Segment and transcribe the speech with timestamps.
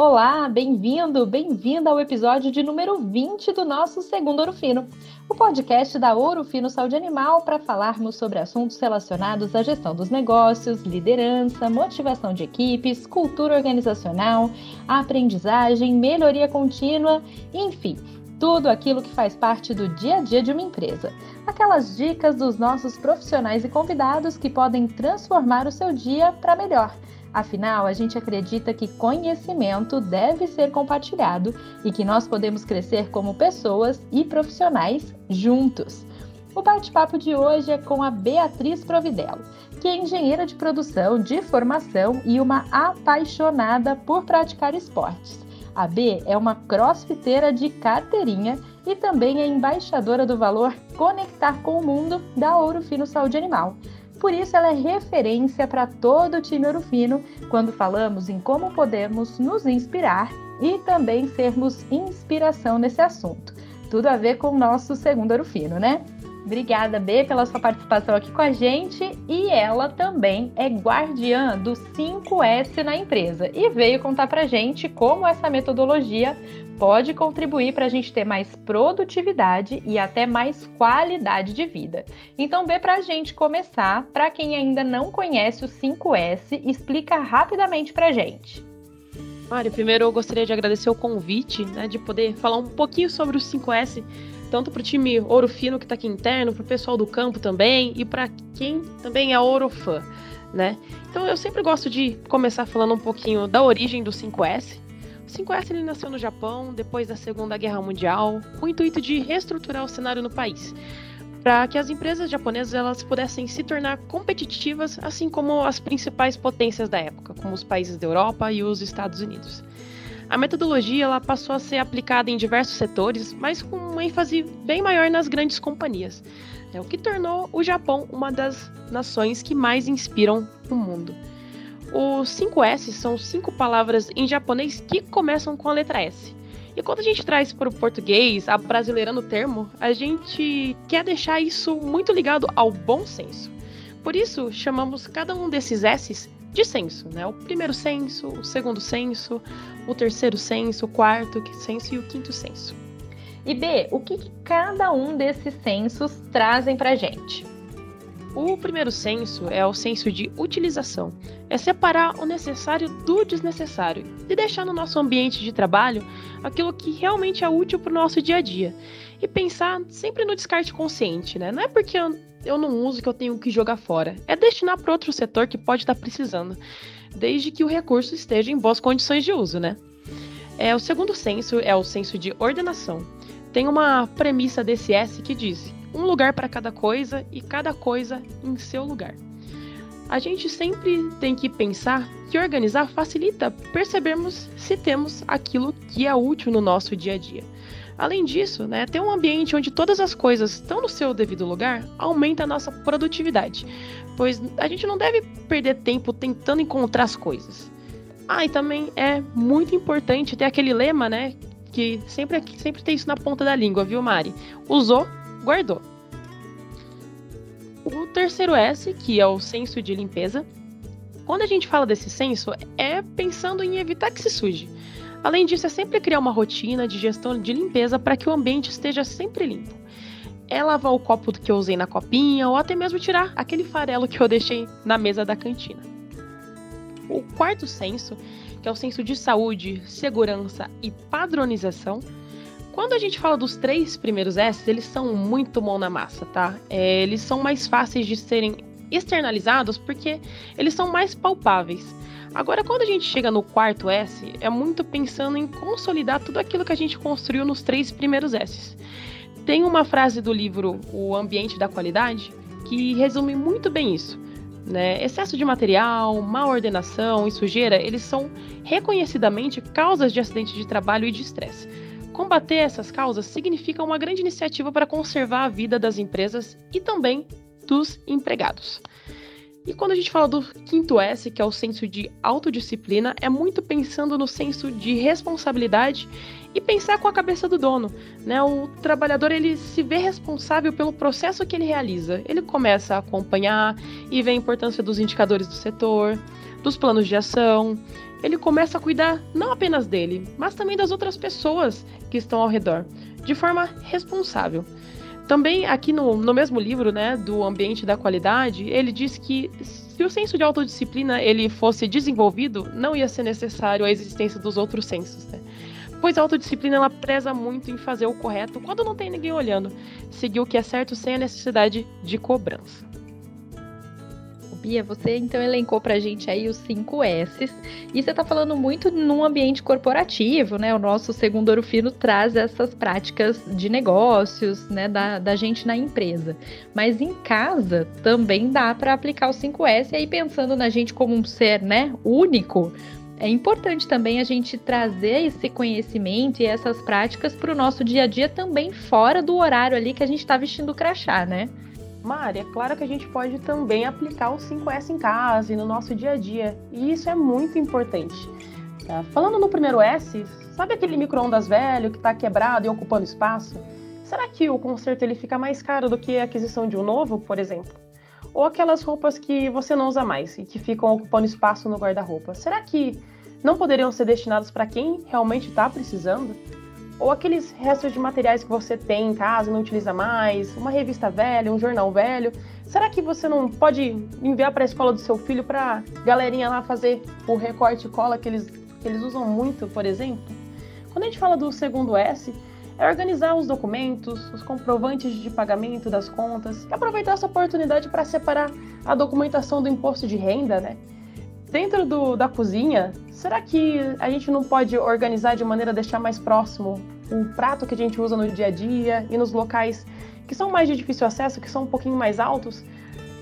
[0.00, 4.86] Olá, bem-vindo, bem-vinda ao episódio de número 20 do nosso segundo Ouro Fino,
[5.28, 10.08] o podcast da Ouro Fino Saúde Animal para falarmos sobre assuntos relacionados à gestão dos
[10.08, 14.52] negócios, liderança, motivação de equipes, cultura organizacional,
[14.86, 17.20] aprendizagem, melhoria contínua,
[17.52, 17.96] enfim,
[18.38, 21.12] tudo aquilo que faz parte do dia a dia de uma empresa.
[21.44, 26.94] Aquelas dicas dos nossos profissionais e convidados que podem transformar o seu dia para melhor.
[27.38, 33.32] Afinal, a gente acredita que conhecimento deve ser compartilhado e que nós podemos crescer como
[33.32, 36.04] pessoas e profissionais juntos.
[36.52, 39.38] O bate-papo de hoje é com a Beatriz Providelo,
[39.80, 45.38] que é engenheira de produção de formação e uma apaixonada por praticar esportes.
[45.76, 51.78] A B é uma crossfiteira de carteirinha e também é embaixadora do valor Conectar com
[51.78, 53.76] o Mundo da Ouro Fino Saúde Animal.
[54.20, 58.72] Por isso, ela é referência para todo o time Ouro Fino quando falamos em como
[58.72, 63.54] podemos nos inspirar e também sermos inspiração nesse assunto.
[63.90, 66.04] Tudo a ver com o nosso segundo Ouro Fino, né?
[66.48, 69.04] Obrigada, B, pela sua participação aqui com a gente.
[69.28, 75.26] E ela também é guardiã do 5S na empresa e veio contar pra gente como
[75.26, 76.34] essa metodologia
[76.78, 82.06] pode contribuir para a gente ter mais produtividade e até mais qualidade de vida.
[82.38, 87.92] Então, B, para a gente começar, para quem ainda não conhece o 5S, explica rapidamente
[87.92, 88.64] para a gente.
[89.50, 93.36] Mário, primeiro eu gostaria de agradecer o convite, né, de poder falar um pouquinho sobre
[93.36, 94.02] o 5S,
[94.48, 97.38] tanto para o time Ouro Fino que está aqui interno, para o pessoal do campo
[97.38, 100.02] também e para quem também é Ouro Fã,
[100.52, 100.76] né?
[101.10, 104.78] Então eu sempre gosto de começar falando um pouquinho da origem do 5S,
[105.28, 109.20] o 5S ele nasceu no Japão depois da Segunda Guerra Mundial, com o intuito de
[109.20, 110.74] reestruturar o cenário no país,
[111.42, 116.88] para que as empresas japonesas elas pudessem se tornar competitivas, assim como as principais potências
[116.88, 119.62] da época, como os países da Europa e os Estados Unidos.
[120.30, 124.82] A metodologia ela passou a ser aplicada em diversos setores, mas com uma ênfase bem
[124.82, 126.22] maior nas grandes companhias,
[126.72, 131.14] né, o que tornou o Japão uma das nações que mais inspiram o mundo.
[131.92, 136.36] Os 5S são cinco palavras em japonês que começam com a letra S.
[136.76, 141.02] E quando a gente traz para o português, a brasileirando o termo, a gente quer
[141.02, 143.50] deixar isso muito ligado ao bom senso.
[144.04, 147.24] Por isso, chamamos cada um desses S's de senso, né?
[147.24, 149.40] O primeiro senso, o segundo senso,
[149.86, 152.74] o terceiro senso, o quarto senso e o quinto senso.
[153.46, 157.46] E B, o que, que cada um desses sensos trazem para gente?
[158.34, 161.12] O primeiro senso é o senso de utilização.
[161.48, 166.04] É separar o necessário do desnecessário e deixar no nosso ambiente de trabalho
[166.42, 168.74] aquilo que realmente é útil para o nosso dia a dia.
[169.20, 171.50] E pensar sempre no descarte consciente, né?
[171.50, 174.16] Não é porque eu, eu não uso que eu tenho que jogar fora.
[174.26, 176.56] É destinar para outro setor que pode estar tá precisando,
[177.14, 179.76] desde que o recurso esteja em boas condições de uso, né?
[180.56, 183.06] É, o segundo senso é o senso de ordenação.
[183.52, 188.22] Tem uma premissa desse S que diz: um lugar para cada coisa e cada coisa
[188.42, 189.14] em seu lugar.
[190.08, 196.14] A gente sempre tem que pensar que organizar facilita percebermos se temos aquilo que é
[196.14, 197.44] útil no nosso dia a dia.
[197.98, 201.84] Além disso, né, ter um ambiente onde todas as coisas estão no seu devido lugar
[201.98, 203.66] aumenta a nossa produtividade,
[204.16, 207.68] pois a gente não deve perder tempo tentando encontrar as coisas.
[208.28, 211.34] Ah, e também é muito importante ter aquele lema, né,
[211.72, 214.32] que sempre, sempre tem isso na ponta da língua, viu, Mari?
[214.68, 215.04] Usou,
[215.42, 215.82] guardou.
[217.84, 220.46] O terceiro S, que é o senso de limpeza.
[221.24, 224.68] Quando a gente fala desse senso, é pensando em evitar que se suje.
[225.22, 228.70] Além disso, é sempre criar uma rotina de gestão de limpeza para que o ambiente
[228.70, 229.74] esteja sempre limpo.
[230.48, 234.08] É lavar o copo que eu usei na copinha ou até mesmo tirar aquele farelo
[234.08, 235.82] que eu deixei na mesa da cantina.
[237.08, 238.16] O quarto senso,
[238.62, 242.00] que é o senso de saúde, segurança e padronização,
[242.78, 246.56] quando a gente fala dos três primeiros S, eles são muito mão na massa, tá?
[246.70, 248.56] É, eles são mais fáceis de serem
[248.88, 250.20] externalizados porque
[250.56, 251.84] eles são mais palpáveis.
[252.34, 256.64] Agora, quando a gente chega no quarto S, é muito pensando em consolidar tudo aquilo
[256.64, 258.76] que a gente construiu nos três primeiros S.
[259.46, 262.32] Tem uma frase do livro O Ambiente da Qualidade
[262.66, 264.18] que resume muito bem isso.
[264.66, 265.02] Né?
[265.02, 268.30] Excesso de material, má ordenação e sujeira, eles são
[268.62, 271.66] reconhecidamente causas de acidente de trabalho e de estresse.
[272.12, 277.26] Combater essas causas significa uma grande iniciativa para conservar a vida das empresas e também
[277.66, 278.82] dos empregados.
[279.68, 283.28] E quando a gente fala do quinto S, que é o senso de autodisciplina, é
[283.28, 286.08] muito pensando no senso de responsabilidade
[286.54, 287.92] e pensar com a cabeça do dono,
[288.24, 288.42] né?
[288.42, 292.22] O trabalhador ele se vê responsável pelo processo que ele realiza.
[292.24, 293.76] Ele começa a acompanhar
[294.10, 296.18] e vê a importância dos indicadores do setor,
[296.62, 297.78] dos planos de ação.
[298.22, 302.48] Ele começa a cuidar não apenas dele, mas também das outras pessoas que estão ao
[302.48, 302.86] redor,
[303.22, 304.64] de forma responsável.
[305.28, 310.02] Também aqui no, no mesmo livro, né, do ambiente da qualidade, ele diz que se
[310.02, 314.86] o senso de autodisciplina ele fosse desenvolvido, não ia ser necessário a existência dos outros
[314.86, 315.38] sensos, né?
[316.00, 319.70] Pois a autodisciplina ela preza muito em fazer o correto quando não tem ninguém olhando,
[320.10, 322.87] seguir o que é certo sem a necessidade de cobrança.
[324.82, 327.54] Você então elencou pra gente aí os 5 S's.
[327.94, 330.74] E você tá falando muito num ambiente corporativo, né?
[330.74, 335.76] O nosso segundo Ouro Fino traz essas práticas de negócios, né, da, da gente na
[335.76, 336.36] empresa.
[336.74, 339.94] Mas em casa também dá para aplicar os 5 S.
[339.94, 342.72] E aí pensando na gente como um ser, né, único,
[343.20, 348.04] é importante também a gente trazer esse conhecimento e essas práticas para o nosso dia
[348.04, 351.48] a dia também fora do horário ali que a gente está vestindo crachá, né?
[352.08, 355.66] Mari, é claro que a gente pode também aplicar o 5S em casa e no
[355.66, 358.16] nosso dia a dia, e isso é muito importante.
[358.86, 359.02] Tá?
[359.12, 360.24] Falando no primeiro S,
[360.56, 363.60] sabe aquele micro-ondas velho que está quebrado e ocupando espaço?
[364.04, 367.18] Será que o conserto ele fica mais caro do que a aquisição de um novo,
[367.18, 367.74] por exemplo?
[368.32, 372.34] Ou aquelas roupas que você não usa mais e que ficam ocupando espaço no guarda-roupa?
[372.34, 372.98] Será que
[373.44, 376.34] não poderiam ser destinados para quem realmente está precisando?
[376.98, 381.10] Ou aqueles restos de materiais que você tem em casa não utiliza mais, uma revista
[381.10, 382.32] velha, um jornal velho.
[382.66, 383.90] Será que você não pode
[384.22, 388.18] enviar para a escola do seu filho para galerinha lá fazer o recorte e cola
[388.18, 390.24] que eles, que eles usam muito, por exemplo?
[390.92, 392.34] Quando a gente fala do segundo S,
[392.78, 398.04] é organizar os documentos, os comprovantes de pagamento das contas e aproveitar essa oportunidade para
[398.04, 398.50] separar
[398.84, 400.76] a documentação do imposto de renda, né?
[401.50, 405.98] Dentro do, da cozinha, será que a gente não pode organizar de maneira a deixar
[405.98, 406.80] mais próximo
[407.10, 409.86] o prato que a gente usa no dia a dia e nos locais
[410.26, 412.62] que são mais de difícil acesso, que são um pouquinho mais altos,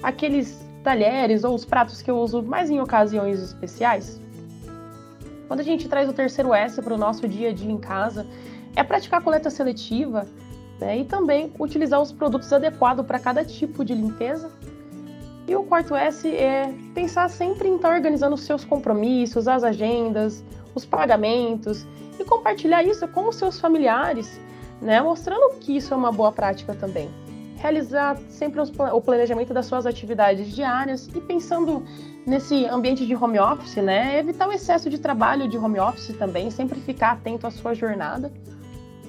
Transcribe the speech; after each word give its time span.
aqueles 0.02 0.60
talheres 0.82 1.44
ou 1.44 1.54
os 1.54 1.64
pratos 1.64 2.02
que 2.02 2.10
eu 2.10 2.18
uso 2.18 2.42
mais 2.42 2.68
em 2.68 2.80
ocasiões 2.80 3.40
especiais? 3.40 4.20
Quando 5.46 5.60
a 5.60 5.62
gente 5.62 5.88
traz 5.88 6.08
o 6.08 6.12
terceiro 6.12 6.52
S 6.52 6.82
para 6.82 6.94
o 6.94 6.98
nosso 6.98 7.28
dia 7.28 7.50
a 7.50 7.52
dia 7.52 7.70
em 7.70 7.78
casa, 7.78 8.26
é 8.74 8.82
praticar 8.82 9.22
coleta 9.22 9.50
seletiva 9.50 10.26
né, 10.80 10.98
e 10.98 11.04
também 11.04 11.52
utilizar 11.60 12.02
os 12.02 12.10
produtos 12.10 12.52
adequados 12.52 13.06
para 13.06 13.20
cada 13.20 13.44
tipo 13.44 13.84
de 13.84 13.94
limpeza 13.94 14.50
e 15.48 15.54
o 15.54 15.62
quarto 15.62 15.94
S 15.94 16.28
é 16.28 16.74
pensar 16.94 17.30
sempre 17.30 17.68
em 17.68 17.76
estar 17.76 17.94
organizando 17.94 18.34
os 18.34 18.42
seus 18.42 18.64
compromissos, 18.64 19.46
as 19.46 19.62
agendas, 19.62 20.42
os 20.74 20.84
pagamentos 20.84 21.86
e 22.18 22.24
compartilhar 22.24 22.82
isso 22.82 23.06
com 23.08 23.28
os 23.28 23.36
seus 23.36 23.60
familiares, 23.60 24.40
né? 24.80 25.00
Mostrando 25.00 25.54
que 25.60 25.76
isso 25.76 25.94
é 25.94 25.96
uma 25.96 26.10
boa 26.10 26.32
prática 26.32 26.74
também. 26.74 27.08
Realizar 27.56 28.18
sempre 28.28 28.60
o 28.60 29.00
planejamento 29.00 29.54
das 29.54 29.66
suas 29.66 29.86
atividades 29.86 30.54
diárias 30.54 31.08
e 31.14 31.20
pensando 31.20 31.84
nesse 32.26 32.66
ambiente 32.66 33.06
de 33.06 33.14
home 33.14 33.38
office, 33.38 33.76
né? 33.76 34.18
Evitar 34.18 34.48
o 34.48 34.52
excesso 34.52 34.90
de 34.90 34.98
trabalho 34.98 35.48
de 35.48 35.56
home 35.56 35.78
office 35.78 36.14
também, 36.18 36.50
sempre 36.50 36.80
ficar 36.80 37.12
atento 37.12 37.46
à 37.46 37.50
sua 37.50 37.72
jornada. 37.72 38.32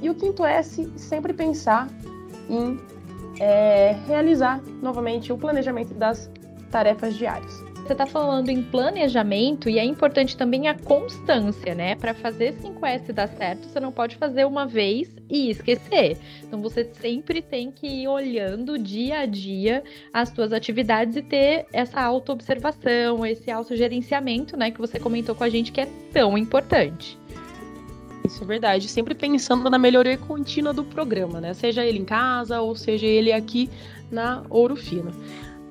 E 0.01 0.09
o 0.09 0.15
quinto 0.15 0.45
S, 0.45 0.89
sempre 0.95 1.33
pensar 1.33 1.89
em 2.49 2.79
é, 3.39 3.95
realizar 4.07 4.61
novamente 4.81 5.31
o 5.31 5.37
planejamento 5.37 5.93
das 5.93 6.29
tarefas 6.71 7.15
diárias. 7.15 7.67
Você 7.87 7.93
está 7.93 8.05
falando 8.05 8.49
em 8.49 8.61
planejamento 8.61 9.69
e 9.69 9.79
é 9.79 9.83
importante 9.85 10.35
também 10.35 10.67
a 10.67 10.73
constância, 10.73 11.73
né? 11.73 11.95
Para 11.95 12.13
fazer 12.13 12.53
5S 12.55 13.13
dar 13.13 13.29
certo, 13.29 13.65
você 13.65 13.79
não 13.79 13.93
pode 13.93 14.17
fazer 14.17 14.45
uma 14.45 14.67
vez 14.67 15.15
e 15.29 15.49
esquecer. 15.49 16.17
Então 16.43 16.61
você 16.61 16.83
sempre 16.83 17.41
tem 17.41 17.71
que 17.71 17.87
ir 17.87 18.09
olhando 18.09 18.77
dia 18.77 19.19
a 19.19 19.25
dia 19.25 19.85
as 20.11 20.27
suas 20.27 20.51
atividades 20.51 21.15
e 21.15 21.21
ter 21.21 21.65
essa 21.71 22.01
autoobservação, 22.01 23.25
esse 23.25 23.49
autogerenciamento, 23.49 24.57
né? 24.57 24.69
Que 24.69 24.79
você 24.79 24.99
comentou 24.99 25.33
com 25.33 25.45
a 25.45 25.49
gente 25.49 25.71
que 25.71 25.79
é 25.79 25.87
tão 26.11 26.37
importante. 26.37 27.17
Isso 28.27 28.43
é 28.43 28.47
verdade. 28.47 28.87
Sempre 28.87 29.15
pensando 29.15 29.69
na 29.69 29.77
melhoria 29.77 30.17
contínua 30.17 30.73
do 30.73 30.83
programa, 30.83 31.41
né? 31.41 31.53
Seja 31.53 31.83
ele 31.85 31.99
em 31.99 32.05
casa 32.05 32.61
ou 32.61 32.75
seja 32.75 33.05
ele 33.05 33.31
aqui 33.31 33.69
na 34.11 34.43
Ouro 34.49 34.75
Fino. 34.75 35.11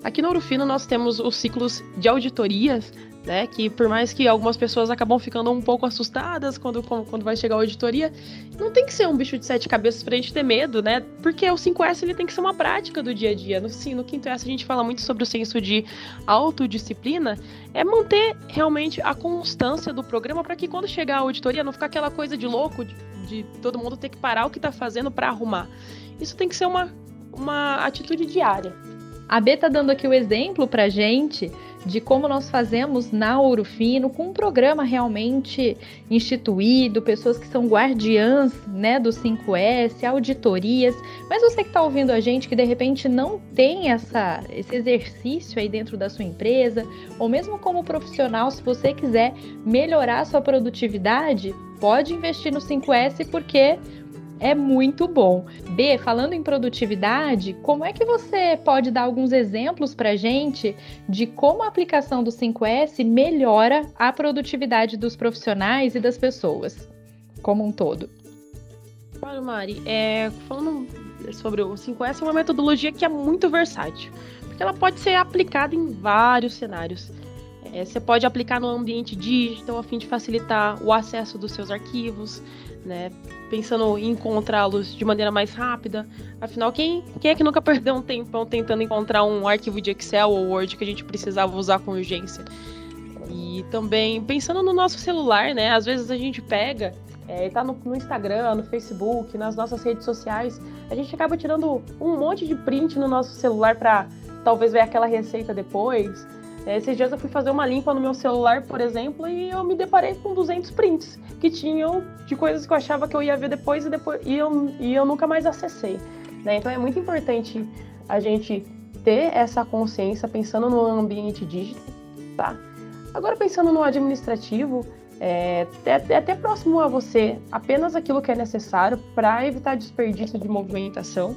Aqui 0.06 0.22
no 0.22 0.28
Ouro 0.28 0.40
Fino 0.40 0.64
nós 0.64 0.86
temos 0.86 1.18
os 1.18 1.34
ciclos 1.34 1.82
de 1.96 2.08
auditorias, 2.08 2.92
né? 3.24 3.44
Que 3.44 3.68
por 3.68 3.88
mais 3.88 4.12
que 4.12 4.28
algumas 4.28 4.56
pessoas 4.56 4.88
acabam 4.88 5.18
ficando 5.18 5.50
um 5.50 5.60
pouco 5.60 5.84
assustadas 5.84 6.56
quando, 6.56 6.80
quando 6.80 7.24
vai 7.24 7.36
chegar 7.36 7.56
a 7.56 7.58
auditoria, 7.58 8.12
não 8.56 8.70
tem 8.70 8.86
que 8.86 8.94
ser 8.94 9.08
um 9.08 9.16
bicho 9.16 9.36
de 9.36 9.44
sete 9.44 9.68
cabeças 9.68 10.04
pra 10.04 10.14
gente 10.14 10.32
ter 10.32 10.44
medo, 10.44 10.80
né? 10.80 11.02
Porque 11.20 11.50
o 11.50 11.56
5S 11.56 12.04
ele 12.04 12.14
tem 12.14 12.24
que 12.24 12.32
ser 12.32 12.40
uma 12.40 12.54
prática 12.54 13.02
do 13.02 13.12
dia 13.12 13.30
a 13.30 13.34
dia. 13.34 13.60
No, 13.60 13.68
sim, 13.68 13.96
no 13.96 14.04
quinto 14.04 14.28
S 14.28 14.44
a 14.44 14.48
gente 14.48 14.64
fala 14.64 14.84
muito 14.84 15.00
sobre 15.00 15.24
o 15.24 15.26
senso 15.26 15.60
de 15.60 15.84
autodisciplina, 16.24 17.36
é 17.74 17.82
manter 17.82 18.36
realmente 18.46 19.02
a 19.02 19.12
constância 19.12 19.92
do 19.92 20.04
programa 20.04 20.44
para 20.44 20.54
que 20.54 20.68
quando 20.68 20.86
chegar 20.86 21.16
a 21.16 21.20
auditoria 21.22 21.64
não 21.64 21.72
ficar 21.72 21.86
aquela 21.86 22.12
coisa 22.12 22.36
de 22.36 22.46
louco 22.46 22.84
de, 22.84 22.94
de 23.26 23.44
todo 23.60 23.76
mundo 23.76 23.96
ter 23.96 24.10
que 24.10 24.18
parar 24.18 24.46
o 24.46 24.50
que 24.50 24.60
tá 24.60 24.70
fazendo 24.70 25.10
para 25.10 25.26
arrumar. 25.26 25.68
Isso 26.20 26.36
tem 26.36 26.48
que 26.48 26.54
ser 26.54 26.66
uma, 26.66 26.94
uma 27.32 27.84
atitude 27.84 28.24
diária. 28.24 28.72
A 29.28 29.40
B 29.40 29.56
tá 29.56 29.68
dando 29.68 29.90
aqui 29.90 30.06
o 30.06 30.12
exemplo 30.12 30.66
pra 30.68 30.88
gente 30.88 31.50
de 31.86 32.00
como 32.00 32.26
nós 32.26 32.50
fazemos 32.50 33.12
na 33.12 33.40
Ouro 33.40 33.64
Fino, 33.64 34.10
com 34.10 34.28
um 34.28 34.32
programa 34.32 34.82
realmente 34.82 35.76
instituído, 36.10 37.00
pessoas 37.00 37.38
que 37.38 37.46
são 37.46 37.68
guardiãs 37.68 38.52
né, 38.66 38.98
do 38.98 39.10
5S, 39.10 40.02
auditorias. 40.04 40.96
Mas 41.30 41.42
você 41.42 41.62
que 41.62 41.68
está 41.68 41.82
ouvindo 41.82 42.10
a 42.10 42.18
gente, 42.18 42.48
que 42.48 42.56
de 42.56 42.64
repente 42.64 43.08
não 43.08 43.40
tem 43.54 43.90
essa, 43.90 44.42
esse 44.50 44.74
exercício 44.74 45.60
aí 45.60 45.68
dentro 45.68 45.96
da 45.96 46.10
sua 46.10 46.24
empresa, 46.24 46.84
ou 47.20 47.28
mesmo 47.28 47.56
como 47.56 47.84
profissional, 47.84 48.50
se 48.50 48.62
você 48.62 48.92
quiser 48.92 49.32
melhorar 49.64 50.24
sua 50.24 50.40
produtividade, 50.40 51.54
pode 51.80 52.12
investir 52.12 52.52
no 52.52 52.58
5S, 52.58 53.28
porque 53.30 53.78
é 54.40 54.54
muito 54.54 55.08
bom. 55.08 55.46
B, 55.70 55.98
falando 55.98 56.32
em 56.32 56.42
produtividade, 56.42 57.54
como 57.62 57.84
é 57.84 57.92
que 57.92 58.04
você 58.04 58.58
pode 58.62 58.90
dar 58.90 59.02
alguns 59.02 59.32
exemplos 59.32 59.94
para 59.94 60.16
gente 60.16 60.76
de 61.08 61.26
como 61.26 61.62
a 61.62 61.68
aplicação 61.68 62.22
do 62.22 62.30
5S 62.30 63.04
melhora 63.04 63.82
a 63.96 64.12
produtividade 64.12 64.96
dos 64.96 65.16
profissionais 65.16 65.94
e 65.94 66.00
das 66.00 66.18
pessoas 66.18 66.88
como 67.42 67.64
um 67.64 67.72
todo? 67.72 68.08
Claro, 69.18 69.42
Mari. 69.42 69.82
É, 69.86 70.30
falando 70.46 70.86
sobre 71.32 71.62
o 71.62 71.74
5S, 71.74 72.20
é 72.20 72.24
uma 72.24 72.32
metodologia 72.32 72.92
que 72.92 73.04
é 73.04 73.08
muito 73.08 73.48
versátil, 73.48 74.12
porque 74.40 74.62
ela 74.62 74.74
pode 74.74 75.00
ser 75.00 75.14
aplicada 75.14 75.74
em 75.74 75.90
vários 75.90 76.54
cenários. 76.54 77.10
É, 77.72 77.84
você 77.84 78.00
pode 78.00 78.26
aplicar 78.26 78.60
no 78.60 78.68
ambiente 78.68 79.14
digital 79.14 79.78
a 79.78 79.82
fim 79.82 79.98
de 79.98 80.06
facilitar 80.06 80.82
o 80.82 80.92
acesso 80.92 81.38
dos 81.38 81.52
seus 81.52 81.70
arquivos, 81.70 82.42
né? 82.84 83.10
Pensando 83.50 83.98
em 83.98 84.10
encontrá-los 84.10 84.94
de 84.94 85.04
maneira 85.04 85.30
mais 85.30 85.52
rápida. 85.52 86.06
Afinal, 86.40 86.72
quem, 86.72 87.02
quem 87.20 87.30
é 87.30 87.34
que 87.34 87.44
nunca 87.44 87.60
perdeu 87.62 87.94
um 87.94 88.02
tempão 88.02 88.46
tentando 88.46 88.82
encontrar 88.82 89.24
um 89.24 89.46
arquivo 89.46 89.80
de 89.80 89.90
Excel 89.90 90.30
ou 90.30 90.48
Word 90.48 90.76
que 90.76 90.84
a 90.84 90.86
gente 90.86 91.04
precisava 91.04 91.56
usar 91.56 91.78
com 91.80 91.92
urgência? 91.92 92.44
E 93.28 93.64
também 93.70 94.22
pensando 94.22 94.62
no 94.62 94.72
nosso 94.72 94.98
celular, 94.98 95.54
né? 95.54 95.70
Às 95.70 95.84
vezes 95.84 96.10
a 96.10 96.16
gente 96.16 96.40
pega, 96.40 96.92
é, 97.28 97.48
tá 97.48 97.64
no, 97.64 97.76
no, 97.84 97.96
Instagram, 97.96 98.54
no 98.54 98.62
Facebook, 98.64 99.36
nas 99.36 99.56
nossas 99.56 99.82
redes 99.82 100.04
sociais, 100.04 100.60
a 100.90 100.94
gente 100.94 101.14
acaba 101.14 101.36
tirando 101.36 101.82
um 102.00 102.16
monte 102.16 102.46
de 102.46 102.54
print 102.54 102.98
no 102.98 103.08
nosso 103.08 103.34
celular 103.34 103.76
para 103.76 104.06
talvez 104.44 104.72
ver 104.72 104.80
aquela 104.80 105.06
receita 105.06 105.52
depois. 105.52 106.26
É, 106.66 106.76
esses 106.76 106.96
dias 106.96 107.12
eu 107.12 107.18
fui 107.18 107.30
fazer 107.30 107.50
uma 107.50 107.64
limpa 107.64 107.94
no 107.94 108.00
meu 108.00 108.12
celular, 108.12 108.62
por 108.62 108.80
exemplo, 108.80 109.28
e 109.28 109.50
eu 109.50 109.62
me 109.62 109.76
deparei 109.76 110.16
com 110.16 110.34
200 110.34 110.72
prints 110.72 111.16
que 111.40 111.48
tinham 111.48 112.02
de 112.26 112.34
coisas 112.34 112.66
que 112.66 112.72
eu 112.72 112.76
achava 112.76 113.06
que 113.06 113.14
eu 113.14 113.22
ia 113.22 113.36
ver 113.36 113.48
depois 113.48 113.86
e, 113.86 113.90
depois, 113.90 114.20
e, 114.26 114.36
eu, 114.36 114.74
e 114.80 114.92
eu 114.92 115.04
nunca 115.04 115.28
mais 115.28 115.46
acessei. 115.46 115.98
Né? 116.44 116.56
Então 116.56 116.70
é 116.70 116.76
muito 116.76 116.98
importante 116.98 117.64
a 118.08 118.18
gente 118.18 118.64
ter 119.04 119.32
essa 119.32 119.64
consciência 119.64 120.26
pensando 120.26 120.68
no 120.68 120.84
ambiente 120.84 121.44
digital, 121.44 121.82
tá? 122.36 122.56
Agora 123.14 123.36
pensando 123.36 123.72
no 123.72 123.82
administrativo, 123.82 124.84
é, 125.20 125.66
é, 125.86 126.04
é 126.08 126.16
até 126.16 126.34
próximo 126.34 126.80
a 126.80 126.88
você 126.88 127.38
apenas 127.50 127.94
aquilo 127.94 128.20
que 128.20 128.32
é 128.32 128.34
necessário 128.34 128.98
para 129.14 129.46
evitar 129.46 129.76
desperdício 129.76 130.38
de 130.38 130.48
movimentação 130.48 131.36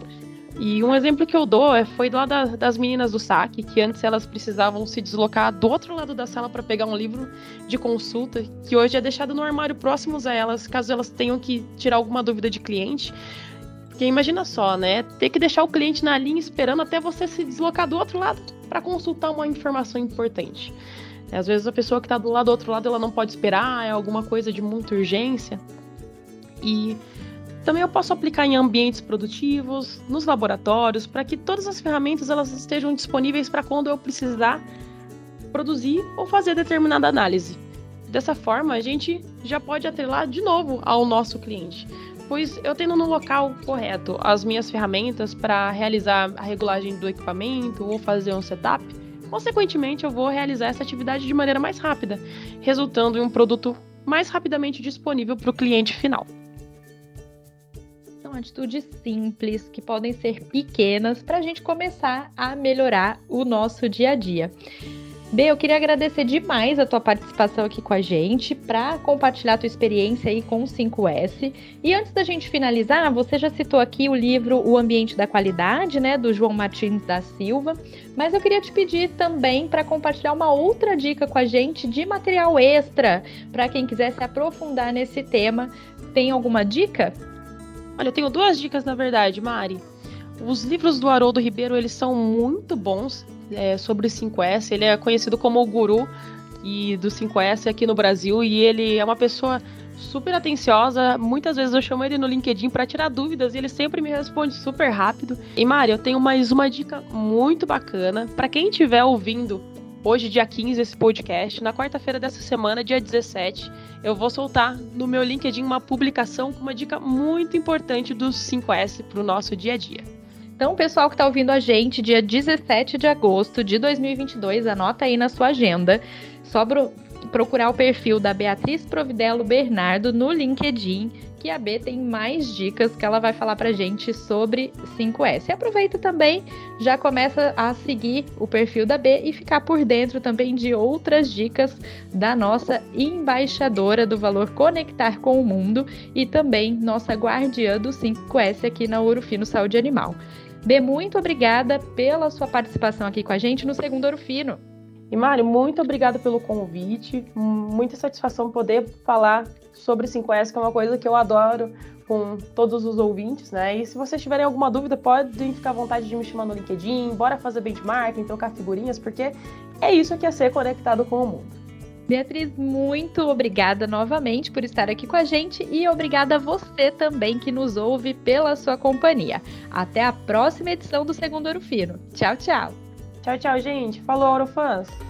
e 0.59 0.83
um 0.83 0.93
exemplo 0.93 1.25
que 1.25 1.37
eu 1.37 1.45
dou 1.45 1.73
é, 1.73 1.85
foi 1.85 2.09
lá 2.09 2.25
da, 2.25 2.43
das 2.43 2.77
meninas 2.77 3.13
do 3.13 3.19
saque, 3.19 3.63
que 3.63 3.79
antes 3.79 4.03
elas 4.03 4.25
precisavam 4.25 4.85
se 4.85 5.01
deslocar 5.01 5.53
do 5.53 5.69
outro 5.69 5.95
lado 5.95 6.13
da 6.13 6.27
sala 6.27 6.49
para 6.49 6.61
pegar 6.61 6.85
um 6.85 6.97
livro 6.97 7.31
de 7.65 7.77
consulta, 7.77 8.43
que 8.67 8.75
hoje 8.75 8.97
é 8.97 9.01
deixado 9.01 9.33
no 9.33 9.41
armário 9.41 9.73
próximos 9.73 10.27
a 10.27 10.33
elas, 10.33 10.67
caso 10.67 10.91
elas 10.91 11.09
tenham 11.09 11.39
que 11.39 11.65
tirar 11.77 11.95
alguma 11.95 12.21
dúvida 12.21 12.49
de 12.49 12.59
cliente. 12.59 13.13
Porque 13.87 14.03
imagina 14.03 14.43
só, 14.43 14.75
né? 14.75 15.03
Ter 15.03 15.29
que 15.29 15.39
deixar 15.39 15.63
o 15.63 15.67
cliente 15.67 16.03
na 16.03 16.17
linha 16.17 16.39
esperando 16.39 16.81
até 16.81 16.99
você 16.99 17.25
se 17.25 17.45
deslocar 17.45 17.87
do 17.87 17.97
outro 17.97 18.19
lado 18.19 18.41
para 18.67 18.81
consultar 18.81 19.31
uma 19.31 19.47
informação 19.47 20.01
importante. 20.01 20.73
Às 21.31 21.47
vezes 21.47 21.67
a 21.67 21.71
pessoa 21.71 22.01
que 22.01 22.05
está 22.05 22.17
do 22.17 22.29
lado 22.29 22.47
do 22.47 22.51
outro 22.51 22.69
lado 22.69 22.89
ela 22.89 22.99
não 22.99 23.11
pode 23.11 23.31
esperar, 23.31 23.85
é 23.85 23.91
alguma 23.91 24.23
coisa 24.23 24.51
de 24.51 24.61
muita 24.61 24.93
urgência. 24.93 25.57
E 26.61 26.97
também 27.69 27.83
eu 27.83 27.87
posso 27.87 28.11
aplicar 28.11 28.47
em 28.47 28.55
ambientes 28.55 28.99
produtivos, 28.99 30.01
nos 30.09 30.25
laboratórios, 30.25 31.05
para 31.05 31.23
que 31.23 31.37
todas 31.37 31.67
as 31.67 31.79
ferramentas 31.79 32.31
elas 32.31 32.51
estejam 32.51 32.95
disponíveis 32.95 33.47
para 33.47 33.61
quando 33.61 33.91
eu 33.91 33.95
precisar 33.95 34.59
produzir 35.51 36.03
ou 36.17 36.25
fazer 36.25 36.55
determinada 36.55 37.07
análise. 37.07 37.59
Dessa 38.07 38.33
forma, 38.33 38.73
a 38.73 38.81
gente 38.81 39.23
já 39.43 39.59
pode 39.59 39.85
atrelar 39.85 40.25
de 40.27 40.41
novo 40.41 40.79
ao 40.81 41.05
nosso 41.05 41.37
cliente, 41.37 41.87
pois 42.27 42.59
eu 42.63 42.73
tendo 42.73 42.95
no 42.95 43.05
local 43.05 43.53
correto 43.63 44.17
as 44.19 44.43
minhas 44.43 44.71
ferramentas 44.71 45.35
para 45.35 45.69
realizar 45.69 46.33
a 46.37 46.41
regulagem 46.41 46.95
do 46.95 47.07
equipamento 47.07 47.85
ou 47.85 47.99
fazer 47.99 48.33
um 48.33 48.41
setup, 48.41 48.83
consequentemente 49.29 50.03
eu 50.03 50.09
vou 50.09 50.27
realizar 50.27 50.69
essa 50.69 50.81
atividade 50.81 51.27
de 51.27 51.33
maneira 51.35 51.59
mais 51.59 51.77
rápida, 51.77 52.19
resultando 52.61 53.19
em 53.19 53.21
um 53.21 53.29
produto 53.29 53.77
mais 54.07 54.27
rapidamente 54.27 54.81
disponível 54.81 55.37
para 55.37 55.51
o 55.51 55.53
cliente 55.53 55.95
final 55.95 56.25
atitudes 58.39 58.87
simples 59.03 59.69
que 59.71 59.81
podem 59.81 60.13
ser 60.13 60.43
pequenas 60.45 61.21
para 61.21 61.37
a 61.37 61.41
gente 61.41 61.61
começar 61.61 62.31
a 62.35 62.55
melhorar 62.55 63.19
o 63.27 63.43
nosso 63.43 63.87
dia 63.89 64.11
a 64.11 64.15
dia. 64.15 64.51
B, 65.31 65.43
eu 65.43 65.55
queria 65.55 65.75
agradecer 65.75 66.23
demais 66.23 66.79
a 66.79 66.87
tua 66.87 66.99
participação 66.99 67.63
aqui 67.63 67.83
com 67.83 67.93
a 67.93 68.01
gente 68.01 68.55
para 68.55 68.97
compartilhar 68.97 69.53
a 69.53 69.57
tua 69.59 69.67
experiência 69.67 70.31
aí 70.31 70.41
com 70.41 70.63
o 70.63 70.65
5S. 70.65 71.53
E 71.83 71.93
antes 71.93 72.11
da 72.11 72.23
gente 72.23 72.49
finalizar, 72.49 73.13
você 73.13 73.37
já 73.37 73.47
citou 73.51 73.79
aqui 73.79 74.09
o 74.09 74.15
livro 74.15 74.67
O 74.67 74.75
Ambiente 74.75 75.15
da 75.15 75.27
Qualidade, 75.27 75.99
né, 75.99 76.17
do 76.17 76.33
João 76.33 76.51
Martins 76.51 77.03
da 77.03 77.21
Silva, 77.21 77.73
mas 78.17 78.33
eu 78.33 78.41
queria 78.41 78.59
te 78.59 78.71
pedir 78.71 79.09
também 79.09 79.67
para 79.67 79.83
compartilhar 79.83 80.33
uma 80.33 80.51
outra 80.51 80.97
dica 80.97 81.27
com 81.27 81.37
a 81.37 81.45
gente 81.45 81.87
de 81.87 82.07
material 82.07 82.57
extra 82.57 83.21
para 83.51 83.69
quem 83.69 83.85
quiser 83.85 84.11
se 84.13 84.23
aprofundar 84.23 84.91
nesse 84.91 85.21
tema. 85.21 85.69
Tem 86.11 86.31
alguma 86.31 86.65
dica? 86.65 87.13
Olha, 87.99 88.07
eu 88.07 88.13
tenho 88.13 88.29
duas 88.29 88.57
dicas 88.57 88.85
na 88.85 88.95
verdade, 88.95 89.41
Mari. 89.41 89.77
Os 90.47 90.63
livros 90.63 91.01
do 91.01 91.09
Haroldo 91.09 91.37
Ribeiro, 91.41 91.75
eles 91.75 91.91
são 91.91 92.15
muito 92.15 92.73
bons 92.73 93.25
é, 93.51 93.77
sobre 93.77 94.07
o 94.07 94.09
5S. 94.09 94.71
Ele 94.71 94.85
é 94.85 94.95
conhecido 94.95 95.37
como 95.37 95.61
o 95.61 95.65
guru 95.65 96.07
e 96.63 96.95
do 96.95 97.09
5S 97.09 97.69
aqui 97.69 97.85
no 97.85 97.93
Brasil 97.93 98.41
e 98.41 98.59
ele 98.59 98.95
é 98.95 99.03
uma 99.03 99.17
pessoa 99.17 99.61
super 99.97 100.33
atenciosa. 100.33 101.17
Muitas 101.17 101.57
vezes 101.57 101.75
eu 101.75 101.81
chamo 101.81 102.05
ele 102.05 102.17
no 102.17 102.25
LinkedIn 102.25 102.69
para 102.69 102.85
tirar 102.85 103.09
dúvidas 103.09 103.53
e 103.53 103.57
ele 103.57 103.67
sempre 103.67 103.99
me 104.01 104.09
responde 104.09 104.53
super 104.53 104.89
rápido. 104.91 105.37
E 105.57 105.65
Mari, 105.65 105.91
eu 105.91 105.97
tenho 105.97 106.21
mais 106.21 106.53
uma 106.53 106.69
dica 106.69 107.01
muito 107.11 107.65
bacana 107.65 108.29
para 108.33 108.47
quem 108.47 108.69
estiver 108.69 109.03
ouvindo 109.03 109.61
hoje, 110.03 110.29
dia 110.29 110.45
15, 110.45 110.81
esse 110.81 110.95
podcast. 110.95 111.63
Na 111.63 111.73
quarta-feira 111.73 112.19
dessa 112.19 112.41
semana, 112.41 112.83
dia 112.83 112.99
17, 112.99 113.71
eu 114.03 114.15
vou 114.15 114.29
soltar 114.29 114.77
no 114.77 115.07
meu 115.07 115.23
LinkedIn 115.23 115.63
uma 115.63 115.81
publicação 115.81 116.53
com 116.53 116.61
uma 116.61 116.73
dica 116.73 116.99
muito 116.99 117.57
importante 117.57 118.13
dos 118.13 118.35
5S 118.35 119.03
para 119.03 119.19
o 119.19 119.23
nosso 119.23 119.55
dia 119.55 119.73
a 119.73 119.77
dia. 119.77 120.03
Então, 120.55 120.75
pessoal 120.75 121.09
que 121.09 121.15
está 121.15 121.25
ouvindo 121.25 121.51
a 121.51 121.59
gente, 121.59 122.01
dia 122.01 122.21
17 122.21 122.97
de 122.97 123.07
agosto 123.07 123.63
de 123.63 123.79
2022, 123.79 124.67
anota 124.67 125.05
aí 125.05 125.15
na 125.15 125.29
sua 125.29 125.47
agenda. 125.47 126.01
Só 126.43 126.65
procurar 127.31 127.69
o 127.69 127.73
perfil 127.73 128.19
da 128.19 128.33
Beatriz 128.33 128.85
Providelo 128.85 129.43
Bernardo 129.43 130.11
no 130.11 130.31
LinkedIn 130.31 131.11
que 131.39 131.49
a 131.49 131.57
B 131.57 131.79
tem 131.79 131.97
mais 131.99 132.53
dicas 132.55 132.95
que 132.95 133.05
ela 133.05 133.19
vai 133.19 133.33
falar 133.33 133.55
pra 133.55 133.71
gente 133.71 134.13
sobre 134.13 134.71
5S. 134.97 135.47
E 135.47 135.51
aproveita 135.51 135.97
também, 135.97 136.43
já 136.79 136.97
começa 136.97 137.53
a 137.55 137.73
seguir 137.73 138.25
o 138.37 138.45
perfil 138.45 138.85
da 138.85 138.97
B 138.97 139.21
e 139.23 139.33
ficar 139.33 139.61
por 139.61 139.83
dentro 139.85 140.19
também 140.19 140.53
de 140.53 140.75
outras 140.75 141.31
dicas 141.31 141.75
da 142.13 142.35
nossa 142.35 142.83
embaixadora 142.93 144.05
do 144.05 144.17
valor 144.17 144.49
Conectar 144.51 145.19
com 145.19 145.39
o 145.39 145.45
Mundo 145.45 145.85
e 146.13 146.25
também 146.25 146.73
nossa 146.73 147.13
guardiã 147.13 147.79
do 147.79 147.89
5S 147.89 148.65
aqui 148.65 148.87
na 148.87 148.99
Ouro 148.99 149.21
Fino 149.21 149.45
Saúde 149.45 149.77
Animal. 149.77 150.13
B, 150.65 150.81
muito 150.81 151.17
obrigada 151.17 151.79
pela 151.79 152.29
sua 152.29 152.47
participação 152.47 153.07
aqui 153.07 153.23
com 153.23 153.31
a 153.31 153.37
gente 153.37 153.65
no 153.65 153.73
Segundo 153.73 154.05
Ouro 154.05 154.17
Fino. 154.17 154.68
E 155.11 155.15
Mário, 155.15 155.43
muito 155.43 155.81
obrigada 155.81 156.19
pelo 156.19 156.39
convite. 156.39 157.25
Muita 157.35 157.95
satisfação 157.95 158.51
poder 158.51 158.87
falar 159.03 159.47
sobre 159.73 160.07
5S, 160.07 160.51
que 160.51 160.57
é 160.57 160.61
uma 160.61 160.71
coisa 160.71 160.97
que 160.97 161.07
eu 161.07 161.15
adoro 161.15 161.71
com 162.07 162.37
todos 162.55 162.85
os 162.85 162.97
ouvintes, 162.97 163.51
né? 163.51 163.77
E 163.77 163.85
se 163.85 163.95
vocês 163.95 164.21
tiverem 164.21 164.43
alguma 164.43 164.69
dúvida, 164.69 164.97
podem 164.97 165.53
ficar 165.53 165.69
à 165.69 165.73
vontade 165.73 166.07
de 166.09 166.15
me 166.15 166.23
chamar 166.23 166.45
no 166.45 166.55
LinkedIn, 166.55 167.13
bora 167.15 167.37
fazer 167.37 167.61
benchmarking, 167.61 168.23
trocar 168.23 168.49
figurinhas, 168.51 168.97
porque 168.97 169.31
é 169.79 169.93
isso 169.93 170.17
que 170.17 170.25
é 170.25 170.31
ser 170.31 170.51
conectado 170.51 171.05
com 171.05 171.23
o 171.23 171.27
mundo. 171.27 171.59
Beatriz, 172.07 172.51
muito 172.57 173.21
obrigada 173.21 173.85
novamente 173.85 174.51
por 174.51 174.63
estar 174.63 174.89
aqui 174.89 175.05
com 175.05 175.15
a 175.15 175.23
gente 175.23 175.63
e 175.71 175.87
obrigada 175.87 176.35
a 176.35 176.39
você 176.39 176.89
também 176.89 177.37
que 177.37 177.51
nos 177.51 177.77
ouve 177.77 178.15
pela 178.15 178.55
sua 178.55 178.75
companhia. 178.75 179.39
Até 179.69 180.03
a 180.03 180.11
próxima 180.11 180.71
edição 180.71 181.05
do 181.05 181.13
Segundo 181.13 181.45
Ouro 181.45 181.61
Fino. 181.61 181.99
Tchau, 182.11 182.35
tchau! 182.35 182.88
Tchau, 183.21 183.37
tchau, 183.37 183.59
gente. 183.59 184.01
Falou, 184.01 184.33
Orofãs! 184.33 185.08